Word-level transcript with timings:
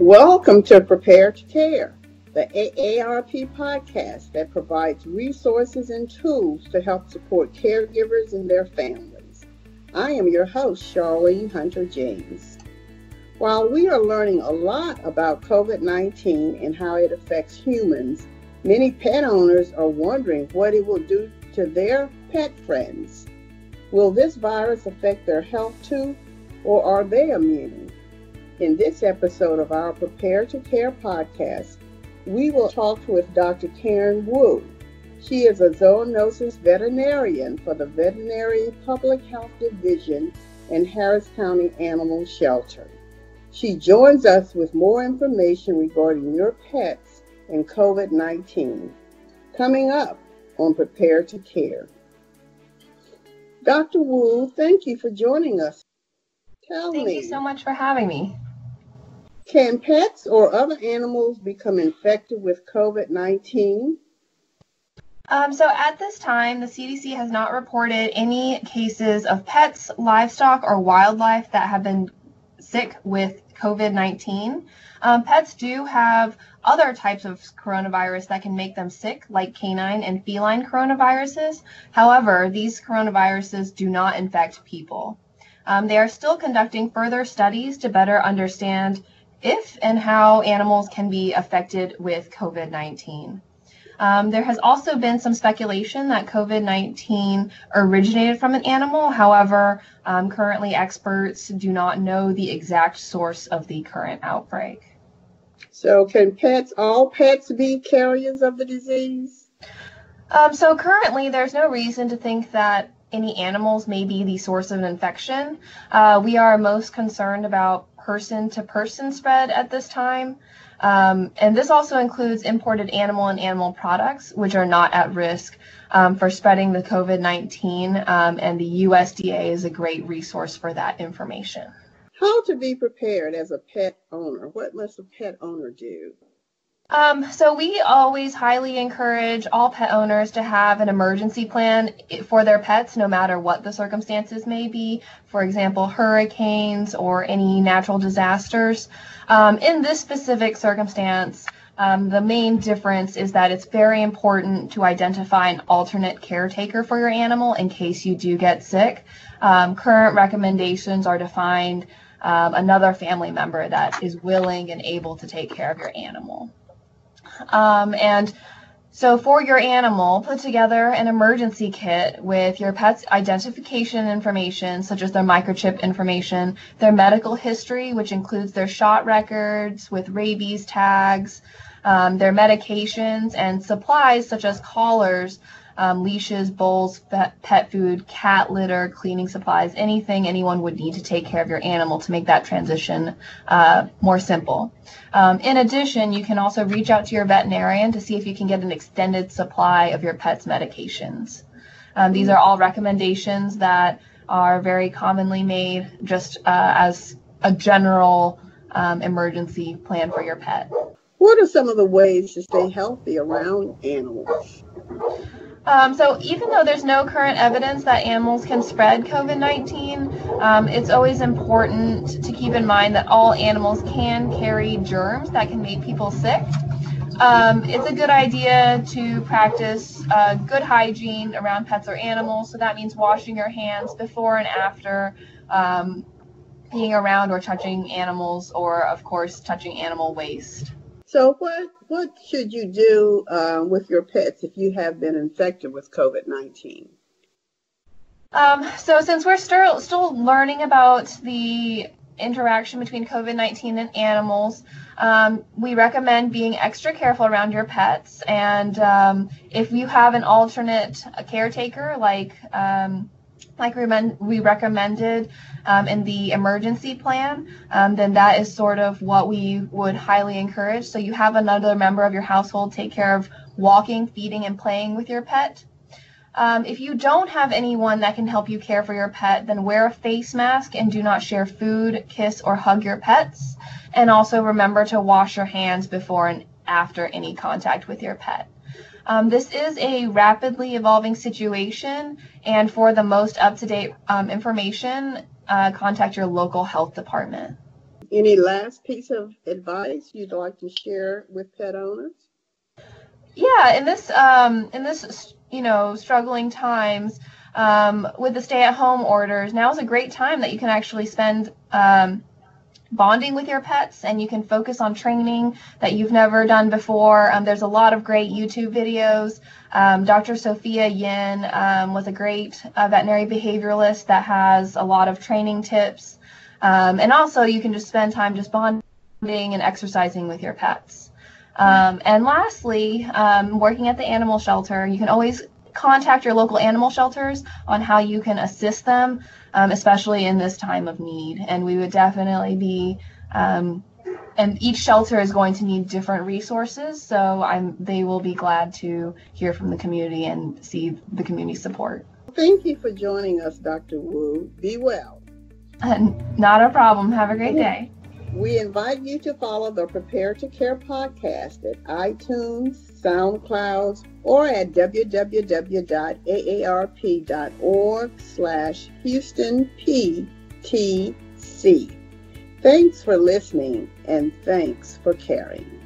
Welcome 0.00 0.62
to 0.62 0.80
Prepare 0.80 1.30
to 1.30 1.44
Care, 1.44 1.94
the 2.32 2.46
AARP 2.54 3.54
podcast 3.54 4.32
that 4.32 4.50
provides 4.50 5.06
resources 5.06 5.90
and 5.90 6.10
tools 6.10 6.64
to 6.72 6.80
help 6.80 7.10
support 7.10 7.52
caregivers 7.52 8.32
and 8.32 8.48
their 8.48 8.64
families. 8.64 9.44
I 9.92 10.12
am 10.12 10.26
your 10.26 10.46
host, 10.46 10.82
Charlene 10.82 11.52
Hunter 11.52 11.84
James. 11.84 12.56
While 13.36 13.68
we 13.68 13.90
are 13.90 14.00
learning 14.00 14.40
a 14.40 14.50
lot 14.50 14.98
about 15.04 15.42
COVID 15.42 15.82
19 15.82 16.64
and 16.64 16.74
how 16.74 16.94
it 16.94 17.12
affects 17.12 17.58
humans, 17.58 18.26
many 18.64 18.92
pet 18.92 19.22
owners 19.22 19.74
are 19.74 19.86
wondering 19.86 20.48
what 20.54 20.72
it 20.72 20.86
will 20.86 21.00
do 21.00 21.30
to 21.52 21.66
their 21.66 22.08
pet 22.32 22.58
friends. 22.60 23.26
Will 23.92 24.10
this 24.10 24.36
virus 24.36 24.86
affect 24.86 25.26
their 25.26 25.42
health 25.42 25.74
too, 25.82 26.16
or 26.64 26.82
are 26.82 27.04
they 27.04 27.32
immune? 27.32 27.89
In 28.60 28.76
this 28.76 29.02
episode 29.02 29.58
of 29.58 29.72
our 29.72 29.94
Prepare 29.94 30.44
to 30.44 30.60
Care 30.60 30.92
podcast, 30.92 31.78
we 32.26 32.50
will 32.50 32.68
talk 32.68 33.00
with 33.08 33.32
Dr. 33.32 33.68
Karen 33.68 34.26
Wu. 34.26 34.62
She 35.18 35.44
is 35.44 35.62
a 35.62 35.70
zoonosis 35.70 36.58
veterinarian 36.58 37.56
for 37.56 37.72
the 37.72 37.86
Veterinary 37.86 38.74
Public 38.84 39.24
Health 39.24 39.50
Division 39.58 40.30
in 40.68 40.84
Harris 40.84 41.30
County 41.36 41.72
Animal 41.80 42.26
Shelter. 42.26 42.86
She 43.50 43.76
joins 43.76 44.26
us 44.26 44.54
with 44.54 44.74
more 44.74 45.06
information 45.06 45.78
regarding 45.78 46.34
your 46.34 46.54
pets 46.70 47.22
and 47.48 47.66
COVID 47.66 48.12
19. 48.12 48.92
Coming 49.56 49.90
up 49.90 50.18
on 50.58 50.74
Prepare 50.74 51.22
to 51.22 51.38
Care. 51.38 51.88
Dr. 53.64 54.02
Wu, 54.02 54.52
thank 54.54 54.84
you 54.84 54.98
for 54.98 55.08
joining 55.08 55.62
us. 55.62 55.82
Tell 56.68 56.92
thank 56.92 57.06
me. 57.06 57.14
Thank 57.14 57.24
you 57.24 57.30
so 57.30 57.40
much 57.40 57.64
for 57.64 57.72
having 57.72 58.06
me. 58.06 58.36
Can 59.46 59.78
pets 59.78 60.26
or 60.26 60.54
other 60.54 60.76
animals 60.82 61.38
become 61.38 61.78
infected 61.78 62.42
with 62.42 62.66
COVID 62.66 63.10
19? 63.10 63.98
Um, 65.28 65.52
so 65.52 65.68
at 65.68 65.98
this 65.98 66.18
time, 66.18 66.60
the 66.60 66.66
CDC 66.66 67.14
has 67.14 67.30
not 67.30 67.52
reported 67.52 68.10
any 68.14 68.58
cases 68.60 69.26
of 69.26 69.46
pets, 69.46 69.90
livestock, 69.96 70.64
or 70.64 70.80
wildlife 70.80 71.52
that 71.52 71.68
have 71.68 71.84
been 71.84 72.10
sick 72.58 72.96
with 73.04 73.42
COVID 73.54 73.92
19. 73.92 74.66
Um, 75.02 75.24
pets 75.24 75.54
do 75.54 75.84
have 75.84 76.36
other 76.64 76.92
types 76.92 77.24
of 77.24 77.40
coronavirus 77.56 78.28
that 78.28 78.42
can 78.42 78.56
make 78.56 78.74
them 78.74 78.90
sick, 78.90 79.24
like 79.28 79.54
canine 79.54 80.02
and 80.02 80.24
feline 80.24 80.66
coronaviruses. 80.66 81.62
However, 81.90 82.50
these 82.50 82.80
coronaviruses 82.80 83.74
do 83.74 83.88
not 83.88 84.16
infect 84.16 84.64
people. 84.64 85.18
Um, 85.66 85.86
they 85.86 85.98
are 85.98 86.08
still 86.08 86.36
conducting 86.36 86.90
further 86.90 87.24
studies 87.24 87.78
to 87.78 87.88
better 87.88 88.20
understand 88.20 89.04
if 89.42 89.78
and 89.82 89.98
how 89.98 90.42
animals 90.42 90.88
can 90.88 91.10
be 91.10 91.32
affected 91.32 91.96
with 91.98 92.30
COVID 92.30 92.70
19. 92.70 93.40
Um, 94.00 94.30
there 94.30 94.42
has 94.42 94.58
also 94.62 94.96
been 94.96 95.20
some 95.20 95.34
speculation 95.34 96.08
that 96.08 96.26
COVID 96.26 96.62
19 96.62 97.52
originated 97.74 98.40
from 98.40 98.54
an 98.54 98.64
animal. 98.64 99.10
However, 99.10 99.82
um, 100.06 100.30
currently 100.30 100.74
experts 100.74 101.48
do 101.48 101.70
not 101.70 102.00
know 102.00 102.32
the 102.32 102.50
exact 102.50 102.98
source 102.98 103.46
of 103.46 103.66
the 103.66 103.82
current 103.82 104.20
outbreak. 104.22 104.82
So, 105.70 106.06
can 106.06 106.34
pets, 106.34 106.72
all 106.76 107.10
pets, 107.10 107.52
be 107.52 107.78
carriers 107.78 108.42
of 108.42 108.56
the 108.56 108.64
disease? 108.64 109.48
Um, 110.30 110.54
so, 110.54 110.76
currently, 110.76 111.28
there's 111.28 111.52
no 111.52 111.68
reason 111.68 112.08
to 112.08 112.16
think 112.16 112.52
that 112.52 112.90
any 113.12 113.36
animals 113.36 113.88
may 113.88 114.04
be 114.04 114.24
the 114.24 114.38
source 114.38 114.70
of 114.70 114.78
an 114.78 114.84
infection. 114.84 115.58
Uh, 115.90 116.20
we 116.24 116.36
are 116.36 116.56
most 116.58 116.92
concerned 116.92 117.44
about 117.44 117.94
person 117.96 118.50
to 118.50 118.62
person 118.62 119.12
spread 119.12 119.50
at 119.50 119.70
this 119.70 119.88
time. 119.88 120.36
Um, 120.80 121.30
and 121.36 121.56
this 121.56 121.70
also 121.70 121.98
includes 121.98 122.42
imported 122.42 122.88
animal 122.90 123.28
and 123.28 123.38
animal 123.38 123.72
products, 123.72 124.32
which 124.32 124.54
are 124.54 124.64
not 124.64 124.94
at 124.94 125.14
risk 125.14 125.58
um, 125.90 126.16
for 126.16 126.30
spreading 126.30 126.72
the 126.72 126.82
COVID 126.82 127.20
19. 127.20 127.96
Um, 128.06 128.38
and 128.40 128.58
the 128.58 128.84
USDA 128.84 129.50
is 129.50 129.64
a 129.64 129.70
great 129.70 130.06
resource 130.06 130.56
for 130.56 130.72
that 130.72 131.00
information. 131.00 131.70
How 132.18 132.42
to 132.42 132.56
be 132.56 132.74
prepared 132.74 133.34
as 133.34 133.50
a 133.50 133.58
pet 133.58 133.98
owner? 134.12 134.48
What 134.48 134.74
must 134.74 134.98
a 134.98 135.04
pet 135.18 135.36
owner 135.40 135.70
do? 135.70 136.14
Um, 136.92 137.30
so 137.30 137.54
we 137.54 137.80
always 137.80 138.34
highly 138.34 138.76
encourage 138.76 139.46
all 139.52 139.70
pet 139.70 139.92
owners 139.92 140.32
to 140.32 140.42
have 140.42 140.80
an 140.80 140.88
emergency 140.88 141.44
plan 141.44 141.94
for 142.26 142.44
their 142.44 142.58
pets, 142.58 142.96
no 142.96 143.06
matter 143.06 143.38
what 143.38 143.62
the 143.62 143.72
circumstances 143.72 144.44
may 144.44 144.66
be. 144.66 145.02
For 145.28 145.44
example, 145.44 145.86
hurricanes 145.86 146.96
or 146.96 147.24
any 147.24 147.60
natural 147.60 147.98
disasters. 147.98 148.88
Um, 149.28 149.58
in 149.58 149.82
this 149.82 150.00
specific 150.00 150.56
circumstance, 150.56 151.46
um, 151.78 152.10
the 152.10 152.20
main 152.20 152.58
difference 152.58 153.16
is 153.16 153.32
that 153.32 153.52
it's 153.52 153.66
very 153.66 154.02
important 154.02 154.72
to 154.72 154.82
identify 154.82 155.50
an 155.50 155.62
alternate 155.68 156.20
caretaker 156.20 156.82
for 156.82 156.98
your 156.98 157.08
animal 157.08 157.54
in 157.54 157.68
case 157.68 158.04
you 158.04 158.16
do 158.16 158.36
get 158.36 158.64
sick. 158.64 159.04
Um, 159.40 159.76
current 159.76 160.16
recommendations 160.16 161.06
are 161.06 161.18
to 161.18 161.28
find 161.28 161.86
um, 162.20 162.54
another 162.54 162.92
family 162.94 163.30
member 163.30 163.66
that 163.68 164.02
is 164.02 164.16
willing 164.16 164.72
and 164.72 164.82
able 164.82 165.16
to 165.16 165.28
take 165.28 165.54
care 165.54 165.70
of 165.70 165.78
your 165.78 165.92
animal. 165.94 166.50
Um, 167.48 167.94
and 167.94 168.32
so 168.92 169.18
for 169.18 169.40
your 169.40 169.58
animal, 169.58 170.20
put 170.20 170.40
together 170.40 170.88
an 170.88 171.06
emergency 171.06 171.70
kit 171.70 172.22
with 172.22 172.58
your 172.58 172.72
pet's 172.72 173.06
identification 173.06 174.08
information, 174.08 174.82
such 174.82 175.02
as 175.02 175.12
their 175.12 175.22
microchip 175.22 175.80
information, 175.80 176.56
their 176.80 176.92
medical 176.92 177.36
history, 177.36 177.94
which 177.94 178.10
includes 178.10 178.52
their 178.52 178.66
shot 178.66 179.06
records 179.06 179.90
with 179.90 180.08
rabies 180.08 180.66
tags, 180.66 181.40
um, 181.84 182.18
their 182.18 182.32
medications, 182.32 183.34
and 183.36 183.64
supplies 183.64 184.28
such 184.28 184.44
as 184.44 184.60
collars 184.60 185.38
um, 185.80 186.02
leashes, 186.02 186.50
bowls, 186.50 187.00
pet 187.08 187.72
food, 187.72 188.06
cat 188.06 188.52
litter, 188.52 188.90
cleaning 188.94 189.28
supplies, 189.28 189.72
anything 189.74 190.28
anyone 190.28 190.60
would 190.60 190.76
need 190.76 190.92
to 190.92 191.02
take 191.02 191.24
care 191.24 191.40
of 191.40 191.48
your 191.48 191.64
animal 191.64 191.98
to 191.98 192.12
make 192.12 192.26
that 192.26 192.44
transition 192.44 193.16
uh, 193.48 193.86
more 194.02 194.18
simple. 194.20 194.74
Um, 195.14 195.40
in 195.40 195.56
addition, 195.56 196.12
you 196.12 196.22
can 196.22 196.36
also 196.36 196.66
reach 196.66 196.90
out 196.90 197.06
to 197.06 197.14
your 197.14 197.24
veterinarian 197.24 197.92
to 197.92 198.00
see 198.02 198.16
if 198.16 198.26
you 198.26 198.36
can 198.36 198.46
get 198.46 198.60
an 198.60 198.70
extended 198.70 199.32
supply 199.32 199.86
of 199.86 200.02
your 200.02 200.12
pet's 200.12 200.44
medications. 200.44 201.44
Um, 201.96 202.12
these 202.12 202.28
are 202.28 202.36
all 202.36 202.58
recommendations 202.58 203.56
that 203.56 204.02
are 204.28 204.60
very 204.60 204.90
commonly 204.90 205.42
made 205.42 205.90
just 206.04 206.36
uh, 206.44 206.74
as 206.76 207.16
a 207.42 207.52
general 207.52 208.38
um, 208.72 209.00
emergency 209.00 209.76
plan 209.76 210.12
for 210.12 210.22
your 210.22 210.36
pet. 210.36 210.70
What 211.16 211.38
are 211.38 211.46
some 211.46 211.70
of 211.70 211.78
the 211.78 211.86
ways 211.86 212.34
to 212.34 212.42
stay 212.42 212.68
healthy 212.68 213.18
around 213.18 213.82
animals? 213.82 214.62
Um, 215.66 215.94
so 215.94 216.18
even 216.22 216.48
though 216.50 216.64
there's 216.64 216.84
no 216.84 217.04
current 217.04 217.38
evidence 217.38 217.84
that 217.84 218.06
animals 218.06 218.46
can 218.46 218.62
spread 218.62 219.04
COVID-19, 219.04 220.40
um, 220.40 220.68
it's 220.68 220.88
always 220.88 221.20
important 221.20 222.24
to 222.24 222.32
keep 222.32 222.54
in 222.54 222.64
mind 222.64 222.94
that 222.94 223.06
all 223.08 223.34
animals 223.34 223.82
can 223.82 224.30
carry 224.32 224.78
germs 224.78 225.30
that 225.30 225.48
can 225.48 225.60
make 225.60 225.82
people 225.82 226.10
sick. 226.10 226.42
Um, 227.20 227.64
it's 227.64 227.86
a 227.86 227.92
good 227.92 228.08
idea 228.08 228.82
to 228.88 229.20
practice 229.22 230.02
uh, 230.10 230.36
good 230.36 230.62
hygiene 230.62 231.36
around 231.36 231.66
pets 231.66 231.86
or 231.86 231.94
animals. 231.94 232.50
So 232.50 232.56
that 232.56 232.76
means 232.76 232.96
washing 232.96 233.36
your 233.36 233.50
hands 233.50 233.94
before 233.94 234.38
and 234.38 234.46
after 234.46 235.14
um, 235.50 236.06
being 236.72 236.94
around 236.94 237.30
or 237.30 237.38
touching 237.38 237.92
animals, 237.92 238.50
or 238.52 238.86
of 238.86 239.04
course, 239.04 239.40
touching 239.40 239.78
animal 239.78 240.14
waste. 240.14 240.72
So, 241.10 241.34
what 241.40 241.70
what 241.88 242.10
should 242.24 242.52
you 242.52 242.66
do 242.66 243.24
uh, 243.28 243.64
with 243.66 243.90
your 243.90 244.02
pets 244.02 244.44
if 244.44 244.56
you 244.56 244.70
have 244.74 245.00
been 245.00 245.16
infected 245.16 245.72
with 245.72 245.90
COVID 245.90 246.28
nineteen? 246.28 246.88
Um, 248.30 248.62
so, 248.78 249.00
since 249.00 249.26
we're 249.26 249.36
still 249.36 249.80
still 249.80 250.16
learning 250.16 250.62
about 250.62 251.08
the 251.24 251.88
interaction 252.16 252.78
between 252.78 253.08
COVID 253.08 253.34
nineteen 253.34 253.78
and 253.78 253.96
animals, 253.96 254.62
um, 254.98 255.42
we 255.58 255.74
recommend 255.74 256.30
being 256.30 256.56
extra 256.56 256.92
careful 256.92 257.26
around 257.26 257.50
your 257.50 257.64
pets. 257.64 258.22
And 258.22 258.78
um, 258.78 259.30
if 259.50 259.72
you 259.72 259.88
have 259.88 260.14
an 260.14 260.22
alternate 260.22 261.04
caretaker, 261.26 261.96
like 261.98 262.36
um, 262.52 263.10
like 263.60 263.76
we 263.76 264.40
recommended 264.40 265.30
um, 265.66 265.86
in 265.86 266.02
the 266.02 266.32
emergency 266.32 266.94
plan, 266.94 267.46
um, 267.70 267.94
then 267.94 268.14
that 268.14 268.40
is 268.40 268.52
sort 268.52 268.78
of 268.78 269.00
what 269.02 269.28
we 269.28 269.60
would 269.70 269.94
highly 269.94 270.38
encourage. 270.38 270.86
So 270.86 270.98
you 270.98 271.12
have 271.12 271.36
another 271.36 271.74
member 271.74 272.02
of 272.02 272.12
your 272.12 272.22
household 272.22 272.72
take 272.72 272.90
care 272.90 273.14
of 273.14 273.28
walking, 273.56 274.06
feeding, 274.08 274.46
and 274.46 274.58
playing 274.58 274.96
with 274.96 275.08
your 275.08 275.22
pet. 275.22 275.64
Um, 276.34 276.64
if 276.64 276.80
you 276.80 276.94
don't 276.94 277.28
have 277.28 277.52
anyone 277.52 278.00
that 278.00 278.14
can 278.14 278.26
help 278.26 278.48
you 278.48 278.58
care 278.58 278.82
for 278.82 278.94
your 278.94 279.08
pet, 279.08 279.46
then 279.46 279.64
wear 279.64 279.86
a 279.86 279.90
face 279.90 280.32
mask 280.32 280.74
and 280.74 280.90
do 280.90 281.02
not 281.02 281.22
share 281.22 281.44
food, 281.44 282.04
kiss, 282.08 282.40
or 282.40 282.56
hug 282.56 282.84
your 282.84 282.98
pets. 282.98 283.56
And 283.92 284.08
also 284.08 284.42
remember 284.42 284.84
to 284.86 285.00
wash 285.00 285.36
your 285.36 285.46
hands 285.46 285.86
before 285.86 286.28
and 286.28 286.44
after 286.66 287.06
any 287.06 287.34
contact 287.34 287.88
with 287.88 288.00
your 288.02 288.14
pet. 288.14 288.48
Um, 289.06 289.28
this 289.28 289.52
is 289.52 289.78
a 289.78 290.06
rapidly 290.06 290.76
evolving 290.76 291.14
situation, 291.14 292.18
and 292.44 292.70
for 292.70 292.92
the 292.92 293.02
most 293.02 293.38
up 293.38 293.56
to 293.58 293.66
date 293.66 293.92
um, 294.08 294.30
information, 294.30 295.26
uh, 295.48 295.72
contact 295.72 296.16
your 296.16 296.26
local 296.26 296.64
health 296.64 296.94
department. 296.94 297.56
any 298.12 298.36
last 298.36 298.84
piece 298.84 299.10
of 299.10 299.32
advice 299.46 300.10
you'd 300.12 300.32
like 300.32 300.58
to 300.58 300.68
share 300.68 301.26
with 301.28 301.56
pet 301.56 301.74
owners? 301.74 302.12
Yeah, 303.36 303.76
in 303.76 303.84
this 303.84 304.10
um, 304.10 304.70
in 304.72 304.82
this 304.84 305.34
you 305.50 305.62
know 305.62 305.94
struggling 305.94 306.50
times 306.50 307.18
um, 307.54 308.06
with 308.18 308.34
the 308.34 308.42
stay-at-home 308.42 309.02
orders, 309.02 309.52
now 309.54 309.70
is 309.70 309.78
a 309.78 309.84
great 309.84 310.12
time 310.12 310.40
that 310.40 310.52
you 310.52 310.58
can 310.58 310.68
actually 310.68 311.06
spend 311.06 311.52
um, 311.72 312.24
bonding 312.92 313.34
with 313.34 313.48
your 313.48 313.60
pets 313.60 314.04
and 314.04 314.20
you 314.20 314.28
can 314.28 314.42
focus 314.42 314.80
on 314.80 314.94
training 314.94 315.56
that 315.80 315.92
you've 315.92 316.12
never 316.12 316.46
done 316.46 316.70
before. 316.70 317.30
Um, 317.32 317.44
there's 317.44 317.62
a 317.62 317.66
lot 317.66 317.92
of 317.92 318.04
great 318.04 318.30
YouTube 318.30 318.74
videos. 318.74 319.40
Um, 319.72 320.04
Dr. 320.04 320.36
Sophia 320.36 320.88
Yin 320.88 321.48
um, 321.52 321.94
was 321.94 322.06
a 322.08 322.12
great 322.12 322.60
uh, 322.76 322.88
veterinary 322.88 323.26
behavioralist 323.26 324.06
that 324.06 324.24
has 324.24 324.76
a 324.76 324.82
lot 324.82 325.08
of 325.08 325.20
training 325.20 325.62
tips. 325.62 326.18
Um, 326.62 327.00
and 327.00 327.12
also, 327.12 327.42
you 327.42 327.60
can 327.60 327.72
just 327.72 327.88
spend 327.88 328.12
time 328.12 328.34
just 328.34 328.52
bonding 328.52 328.82
and 329.22 329.62
exercising 329.62 330.28
with 330.28 330.42
your 330.42 330.52
pets. 330.52 331.10
Um, 331.56 332.00
and 332.04 332.24
lastly, 332.24 333.04
um, 333.04 333.58
working 333.58 333.88
at 333.88 333.96
the 333.96 334.04
animal 334.04 334.38
shelter, 334.38 334.86
you 334.86 334.98
can 334.98 335.08
always 335.08 335.42
contact 335.74 336.24
your 336.24 336.34
local 336.34 336.58
animal 336.58 336.90
shelters 336.90 337.42
on 337.66 337.80
how 337.80 337.98
you 337.98 338.20
can 338.20 338.38
assist 338.38 338.84
them, 338.84 339.20
um, 339.54 339.70
especially 339.70 340.24
in 340.24 340.38
this 340.38 340.56
time 340.56 340.88
of 340.88 341.00
need. 341.00 341.44
And 341.46 341.64
we 341.64 341.76
would 341.76 341.92
definitely 341.92 342.56
be, 342.56 342.98
um, 343.34 343.84
and 344.36 344.60
each 344.62 344.78
shelter 344.78 345.20
is 345.20 345.32
going 345.32 345.54
to 345.54 345.64
need 345.64 345.88
different 345.88 346.26
resources. 346.26 347.02
So 347.02 347.42
I'm, 347.42 347.76
they 347.78 348.04
will 348.04 348.20
be 348.20 348.34
glad 348.34 348.74
to 348.74 349.14
hear 349.34 349.52
from 349.52 349.70
the 349.70 349.76
community 349.76 350.26
and 350.26 350.64
see 350.64 350.98
the 351.12 351.24
community 351.24 351.58
support. 351.58 352.06
Thank 352.34 352.64
you 352.64 352.76
for 352.76 352.90
joining 352.90 353.40
us, 353.40 353.58
Dr. 353.58 354.00
Wu. 354.00 354.50
Be 354.60 354.76
well. 354.76 355.20
Not 356.36 356.62
a 356.62 356.70
problem. 356.70 357.12
Have 357.12 357.30
a 357.30 357.36
great 357.36 357.56
day. 357.56 357.90
We 358.32 358.58
invite 358.58 359.02
you 359.02 359.18
to 359.20 359.34
follow 359.34 359.70
the 359.70 359.86
Prepare 359.86 360.34
to 360.34 360.48
Care 360.48 360.76
podcast 360.76 361.64
at 361.68 361.82
iTunes, 361.84 362.76
SoundCloud, 363.02 364.04
or 364.22 364.46
at 364.46 364.70
www.aarp.org 364.72 365.90
slash 368.20 368.88
Houston 369.02 369.70
PTC. 369.78 371.16
Thanks 372.62 373.02
for 373.02 373.16
listening 373.16 373.90
and 374.04 374.32
thanks 374.44 374.98
for 375.02 375.14
caring. 375.14 375.79